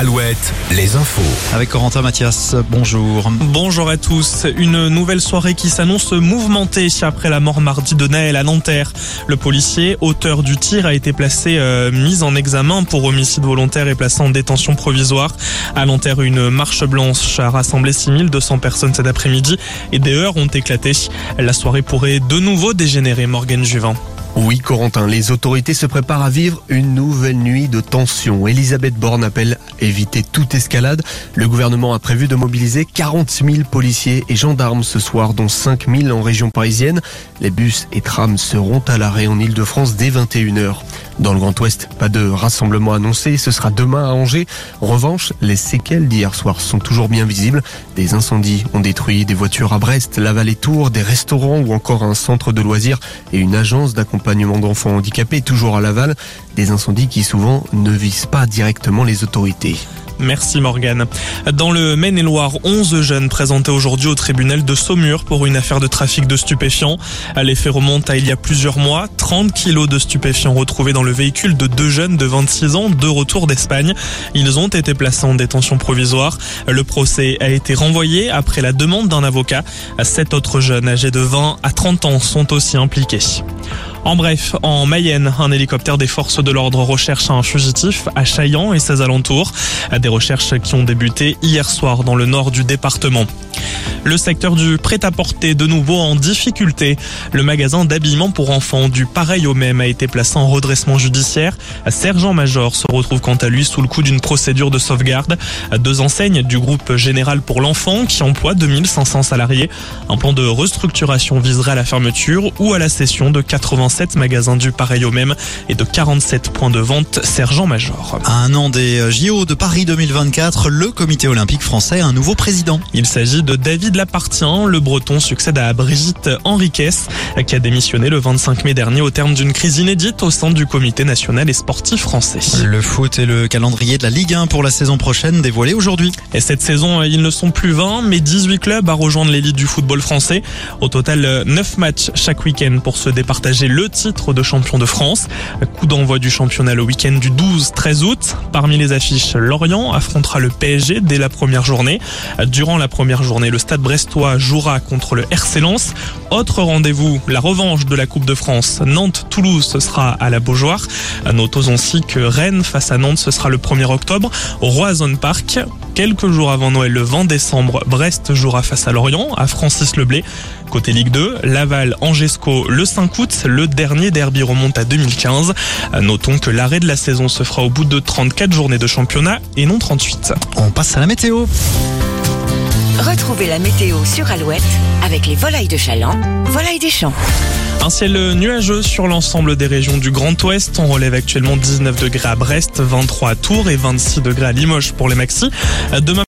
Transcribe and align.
Alouette, 0.00 0.54
les 0.70 0.96
infos. 0.96 1.20
Avec 1.54 1.68
Corentin 1.68 2.00
Mathias, 2.00 2.56
bonjour. 2.70 3.30
Bonjour 3.38 3.90
à 3.90 3.98
tous. 3.98 4.46
Une 4.56 4.88
nouvelle 4.88 5.20
soirée 5.20 5.52
qui 5.52 5.68
s'annonce 5.68 6.12
mouvementée 6.12 6.88
après 7.02 7.28
la 7.28 7.38
mort 7.38 7.60
mardi 7.60 7.94
de 7.94 8.06
Naël 8.06 8.36
à 8.36 8.42
Nanterre. 8.42 8.94
Le 9.26 9.36
policier, 9.36 9.98
auteur 10.00 10.42
du 10.42 10.56
tir, 10.56 10.86
a 10.86 10.94
été 10.94 11.12
placé 11.12 11.58
euh, 11.58 11.92
mis 11.92 12.22
en 12.22 12.34
examen 12.34 12.82
pour 12.82 13.04
homicide 13.04 13.44
volontaire 13.44 13.88
et 13.88 13.94
placé 13.94 14.22
en 14.22 14.30
détention 14.30 14.74
provisoire. 14.74 15.36
À 15.76 15.84
Nanterre, 15.84 16.22
une 16.22 16.48
marche 16.48 16.82
blanche 16.84 17.38
a 17.38 17.50
rassemblé 17.50 17.92
6200 17.92 18.58
personnes 18.58 18.94
cet 18.94 19.06
après-midi 19.06 19.58
et 19.92 19.98
des 19.98 20.14
heures 20.14 20.38
ont 20.38 20.46
éclaté. 20.46 20.92
La 21.38 21.52
soirée 21.52 21.82
pourrait 21.82 22.20
de 22.20 22.38
nouveau 22.38 22.72
dégénérer, 22.72 23.26
Morgan 23.26 23.62
Juvin. 23.62 23.92
Oui, 24.36 24.58
Corentin, 24.58 25.06
les 25.06 25.32
autorités 25.32 25.74
se 25.74 25.86
préparent 25.86 26.22
à 26.22 26.30
vivre 26.30 26.62
une 26.68 26.94
nouvelle 26.94 27.36
nuit 27.36 27.68
de 27.68 27.80
tension. 27.80 28.46
Elisabeth 28.46 28.94
Borne 28.94 29.24
appelle 29.24 29.58
éviter 29.80 30.22
toute 30.22 30.54
escalade. 30.54 31.02
Le 31.34 31.48
gouvernement 31.48 31.94
a 31.94 31.98
prévu 31.98 32.28
de 32.28 32.36
mobiliser 32.36 32.84
40 32.84 33.28
000 33.30 33.68
policiers 33.70 34.24
et 34.28 34.36
gendarmes 34.36 34.84
ce 34.84 35.00
soir, 35.00 35.34
dont 35.34 35.48
5 35.48 35.86
000 35.88 36.16
en 36.16 36.22
région 36.22 36.50
parisienne. 36.50 37.00
Les 37.40 37.50
bus 37.50 37.88
et 37.92 38.00
trams 38.00 38.38
seront 38.38 38.82
à 38.86 38.98
l'arrêt 38.98 39.26
en 39.26 39.38
Ile-de-France 39.38 39.96
dès 39.96 40.10
21h. 40.10 40.76
Dans 41.20 41.34
le 41.34 41.38
Grand 41.38 41.58
Ouest, 41.60 41.90
pas 41.98 42.08
de 42.08 42.26
rassemblement 42.26 42.94
annoncé, 42.94 43.36
ce 43.36 43.50
sera 43.50 43.70
demain 43.70 44.08
à 44.08 44.14
Angers. 44.14 44.46
En 44.80 44.86
revanche, 44.86 45.34
les 45.42 45.54
séquelles 45.54 46.08
d'hier 46.08 46.34
soir 46.34 46.62
sont 46.62 46.78
toujours 46.78 47.10
bien 47.10 47.26
visibles. 47.26 47.62
Des 47.94 48.14
incendies 48.14 48.64
ont 48.72 48.80
détruit 48.80 49.26
des 49.26 49.34
voitures 49.34 49.74
à 49.74 49.78
Brest, 49.78 50.16
Laval 50.16 50.48
et 50.48 50.54
Tours, 50.54 50.90
des 50.90 51.02
restaurants 51.02 51.60
ou 51.60 51.74
encore 51.74 52.04
un 52.04 52.14
centre 52.14 52.52
de 52.52 52.62
loisirs 52.62 53.00
et 53.34 53.38
une 53.38 53.54
agence 53.54 53.92
d'accompagnement 53.92 54.58
d'enfants 54.58 54.96
handicapés 54.96 55.42
toujours 55.42 55.76
à 55.76 55.82
Laval. 55.82 56.14
Des 56.56 56.70
incendies 56.70 57.08
qui 57.08 57.22
souvent 57.22 57.64
ne 57.74 57.90
visent 57.90 58.24
pas 58.24 58.46
directement 58.46 59.04
les 59.04 59.22
autorités. 59.22 59.76
Merci 60.20 60.60
Morgane. 60.60 61.06
Dans 61.52 61.70
le 61.70 61.96
Maine-et-Loire, 61.96 62.52
11 62.64 63.00
jeunes 63.00 63.28
présentés 63.28 63.70
aujourd'hui 63.70 64.08
au 64.08 64.14
tribunal 64.14 64.64
de 64.64 64.74
Saumur 64.74 65.24
pour 65.24 65.46
une 65.46 65.56
affaire 65.56 65.80
de 65.80 65.86
trafic 65.86 66.26
de 66.26 66.36
stupéfiants. 66.36 66.98
Les 67.42 67.54
faits 67.54 67.72
remontent 67.72 68.12
à 68.12 68.16
il 68.16 68.26
y 68.26 68.32
a 68.32 68.36
plusieurs 68.36 68.78
mois. 68.78 69.06
30 69.16 69.52
kilos 69.52 69.88
de 69.88 69.98
stupéfiants 69.98 70.52
retrouvés 70.52 70.92
dans 70.92 71.02
le 71.02 71.12
véhicule 71.12 71.56
de 71.56 71.66
deux 71.66 71.88
jeunes 71.88 72.16
de 72.16 72.26
26 72.26 72.76
ans 72.76 72.90
de 72.90 73.06
retour 73.06 73.46
d'Espagne. 73.46 73.94
Ils 74.34 74.58
ont 74.58 74.68
été 74.68 74.94
placés 74.94 75.24
en 75.24 75.34
détention 75.34 75.78
provisoire. 75.78 76.36
Le 76.68 76.84
procès 76.84 77.36
a 77.40 77.48
été 77.48 77.74
renvoyé 77.74 78.30
après 78.30 78.60
la 78.60 78.72
demande 78.72 79.08
d'un 79.08 79.24
avocat. 79.24 79.64
Sept 80.02 80.34
autres 80.34 80.60
jeunes 80.60 80.88
âgés 80.88 81.10
de 81.10 81.20
20 81.20 81.56
à 81.62 81.70
30 81.70 82.04
ans 82.04 82.18
sont 82.18 82.52
aussi 82.52 82.76
impliqués. 82.76 83.42
En 84.04 84.16
bref, 84.16 84.56
en 84.62 84.86
Mayenne, 84.86 85.32
un 85.38 85.52
hélicoptère 85.52 85.98
des 85.98 86.06
forces 86.06 86.42
de 86.42 86.50
l'ordre 86.50 86.80
recherche 86.80 87.30
un 87.30 87.42
fugitif 87.42 88.08
à 88.16 88.24
Chaillan 88.24 88.72
et 88.72 88.78
ses 88.78 89.02
alentours. 89.02 89.52
Des 89.98 90.08
recherches 90.08 90.58
qui 90.58 90.74
ont 90.74 90.84
débuté 90.84 91.36
hier 91.42 91.68
soir 91.68 92.02
dans 92.02 92.14
le 92.14 92.26
nord 92.26 92.50
du 92.50 92.64
département. 92.64 93.26
Le 94.04 94.16
secteur 94.16 94.56
du 94.56 94.78
prêt-à-porter 94.78 95.54
de 95.54 95.66
nouveau 95.66 95.98
en 95.98 96.16
difficulté. 96.16 96.96
Le 97.32 97.42
magasin 97.42 97.84
d'habillement 97.84 98.30
pour 98.30 98.50
enfants 98.50 98.88
du 98.88 99.04
pareil 99.04 99.46
au 99.46 99.54
même 99.54 99.80
a 99.80 99.86
été 99.86 100.08
placé 100.08 100.38
en 100.38 100.48
redressement 100.48 100.96
judiciaire. 100.96 101.56
Sergent 101.88 102.32
Major 102.32 102.74
se 102.74 102.86
retrouve 102.90 103.20
quant 103.20 103.36
à 103.36 103.48
lui 103.48 103.64
sous 103.64 103.82
le 103.82 103.88
coup 103.88 104.02
d'une 104.02 104.20
procédure 104.20 104.70
de 104.70 104.78
sauvegarde. 104.78 105.36
Deux 105.78 106.00
enseignes 106.00 106.42
du 106.42 106.58
groupe 106.58 106.96
Général 106.96 107.42
pour 107.42 107.60
l'enfant 107.60 108.06
qui 108.06 108.22
emploie 108.22 108.54
2500 108.54 109.22
salariés. 109.22 109.68
Un 110.08 110.16
plan 110.16 110.32
de 110.32 110.46
restructuration 110.46 111.38
viserait 111.38 111.72
à 111.72 111.74
la 111.74 111.84
fermeture 111.84 112.52
ou 112.58 112.72
à 112.72 112.78
la 112.78 112.88
cession 112.88 113.30
de 113.30 113.42
87 113.42 114.16
magasins 114.16 114.56
du 114.56 114.72
pareil 114.72 115.04
au 115.04 115.10
même 115.10 115.34
et 115.68 115.74
de 115.74 115.84
47 115.84 116.52
points 116.52 116.70
de 116.70 116.80
vente 116.80 117.20
Sergent 117.22 117.66
Major. 117.66 118.18
À 118.24 118.44
un 118.44 118.54
an 118.54 118.70
des 118.70 119.10
JO 119.10 119.44
de 119.44 119.54
Paris 119.54 119.84
2024, 119.84 120.70
le 120.70 120.90
comité 120.90 121.28
olympique 121.28 121.62
français 121.62 122.00
a 122.00 122.06
un 122.06 122.12
nouveau 122.12 122.34
président. 122.34 122.80
Il 122.94 123.06
s'agit 123.06 123.42
de 123.42 123.49
David 123.56 123.96
Lapartien. 123.96 124.66
Le 124.66 124.80
breton 124.80 125.20
succède 125.20 125.58
à 125.58 125.72
Brigitte 125.72 126.30
Henriquez, 126.44 126.90
qui 127.46 127.54
a 127.54 127.58
démissionné 127.58 128.08
le 128.08 128.18
25 128.18 128.64
mai 128.64 128.74
dernier 128.74 129.00
au 129.00 129.10
terme 129.10 129.34
d'une 129.34 129.52
crise 129.52 129.78
inédite 129.78 130.22
au 130.22 130.30
sein 130.30 130.50
du 130.50 130.66
comité 130.66 131.04
national 131.04 131.48
et 131.48 131.52
sportif 131.52 132.00
français. 132.00 132.40
Le 132.64 132.80
foot 132.80 133.18
et 133.18 133.26
le 133.26 133.48
calendrier 133.48 133.98
de 133.98 134.02
la 134.02 134.10
Ligue 134.10 134.34
1 134.34 134.46
pour 134.46 134.62
la 134.62 134.70
saison 134.70 134.98
prochaine 134.98 135.42
dévoilé 135.42 135.74
aujourd'hui. 135.74 136.12
Et 136.34 136.40
cette 136.40 136.62
saison, 136.62 137.02
ils 137.02 137.22
ne 137.22 137.30
sont 137.30 137.50
plus 137.50 137.72
20, 137.72 138.02
mais 138.02 138.20
18 138.20 138.58
clubs 138.58 138.88
à 138.88 138.94
rejoindre 138.94 139.30
l'élite 139.30 139.56
du 139.56 139.66
football 139.66 140.00
français. 140.00 140.42
Au 140.80 140.88
total, 140.88 141.44
9 141.46 141.78
matchs 141.78 142.10
chaque 142.14 142.44
week-end 142.44 142.78
pour 142.82 142.96
se 142.96 143.10
départager 143.10 143.68
le 143.68 143.88
titre 143.88 144.32
de 144.32 144.42
champion 144.42 144.78
de 144.78 144.86
France. 144.86 145.28
Coup 145.78 145.86
d'envoi 145.86 146.18
du 146.18 146.30
championnat 146.30 146.74
le 146.74 146.82
week-end 146.82 147.12
du 147.12 147.30
12-13 147.30 148.02
août. 148.02 148.36
Parmi 148.52 148.76
les 148.76 148.92
affiches, 148.92 149.34
Lorient 149.34 149.92
affrontera 149.92 150.38
le 150.38 150.48
PSG 150.48 151.00
dès 151.00 151.18
la 151.18 151.28
première 151.28 151.64
journée. 151.64 152.00
Durant 152.46 152.78
la 152.78 152.88
première 152.88 153.22
journée, 153.40 153.50
le 153.50 153.58
stade 153.58 153.80
brestois 153.80 154.36
jouera 154.36 154.80
contre 154.80 155.14
le 155.14 155.24
RC. 155.30 155.60
Autre 156.30 156.62
rendez-vous, 156.62 157.20
la 157.26 157.40
revanche 157.40 157.86
de 157.86 157.96
la 157.96 158.06
Coupe 158.06 158.26
de 158.26 158.34
France. 158.34 158.82
Nantes-Toulouse, 158.84 159.64
ce 159.64 159.80
sera 159.80 160.10
à 160.10 160.28
la 160.28 160.40
Beaujoire. 160.40 160.86
Notons 161.32 161.72
aussi 161.72 162.02
que 162.02 162.20
Rennes 162.20 162.62
face 162.62 162.92
à 162.92 162.98
Nantes, 162.98 163.18
ce 163.18 163.30
sera 163.30 163.48
le 163.48 163.56
1er 163.56 163.84
octobre 163.84 164.30
au 164.60 164.68
Roison 164.68 165.16
Park. 165.16 165.58
Quelques 165.94 166.28
jours 166.30 166.50
avant 166.50 166.70
Noël, 166.70 166.92
le 166.92 167.02
20 167.02 167.24
décembre, 167.24 167.82
Brest 167.86 168.34
jouera 168.34 168.62
face 168.62 168.86
à 168.86 168.92
Lorient, 168.92 169.32
à 169.36 169.46
Francis 169.46 169.96
Leblé. 169.96 170.22
Côté 170.70 170.92
Ligue 170.92 171.10
2, 171.10 171.38
Laval, 171.42 171.96
Angesco 172.00 172.68
le 172.68 172.84
5 172.84 173.18
août, 173.18 173.42
le 173.46 173.66
dernier 173.66 174.10
derby 174.10 174.42
remonte 174.42 174.76
à 174.78 174.84
2015. 174.84 175.54
Notons 176.00 176.38
que 176.38 176.50
l'arrêt 176.50 176.80
de 176.80 176.86
la 176.86 176.96
saison 176.96 177.28
se 177.28 177.42
fera 177.42 177.62
au 177.62 177.70
bout 177.70 177.84
de 177.84 177.98
34 177.98 178.52
journées 178.52 178.78
de 178.78 178.86
championnat 178.86 179.40
et 179.56 179.66
non 179.66 179.78
38. 179.78 180.34
On 180.56 180.70
passe 180.70 180.96
à 180.96 181.00
la 181.00 181.06
météo. 181.06 181.46
Retrouvez 183.00 183.46
la 183.46 183.58
météo 183.58 184.04
sur 184.04 184.30
Alouette 184.30 184.60
avec 185.02 185.26
les 185.26 185.34
volailles 185.34 185.68
de 185.68 185.78
Chaland, 185.78 186.20
volailles 186.44 186.78
des 186.78 186.90
champs. 186.90 187.14
Un 187.82 187.88
ciel 187.88 188.12
nuageux 188.34 188.82
sur 188.82 189.08
l'ensemble 189.08 189.56
des 189.56 189.66
régions 189.66 189.96
du 189.96 190.10
Grand 190.10 190.40
Ouest. 190.42 190.78
On 190.78 190.86
relève 190.86 191.14
actuellement 191.14 191.56
19 191.56 191.98
degrés 191.98 192.28
à 192.28 192.36
Brest, 192.36 192.80
23 192.80 193.30
à 193.30 193.34
Tours 193.36 193.70
et 193.70 193.76
26 193.76 194.20
degrés 194.20 194.44
à 194.44 194.52
Limoges 194.52 194.92
pour 194.92 195.08
les 195.08 195.14
maxis. 195.14 195.48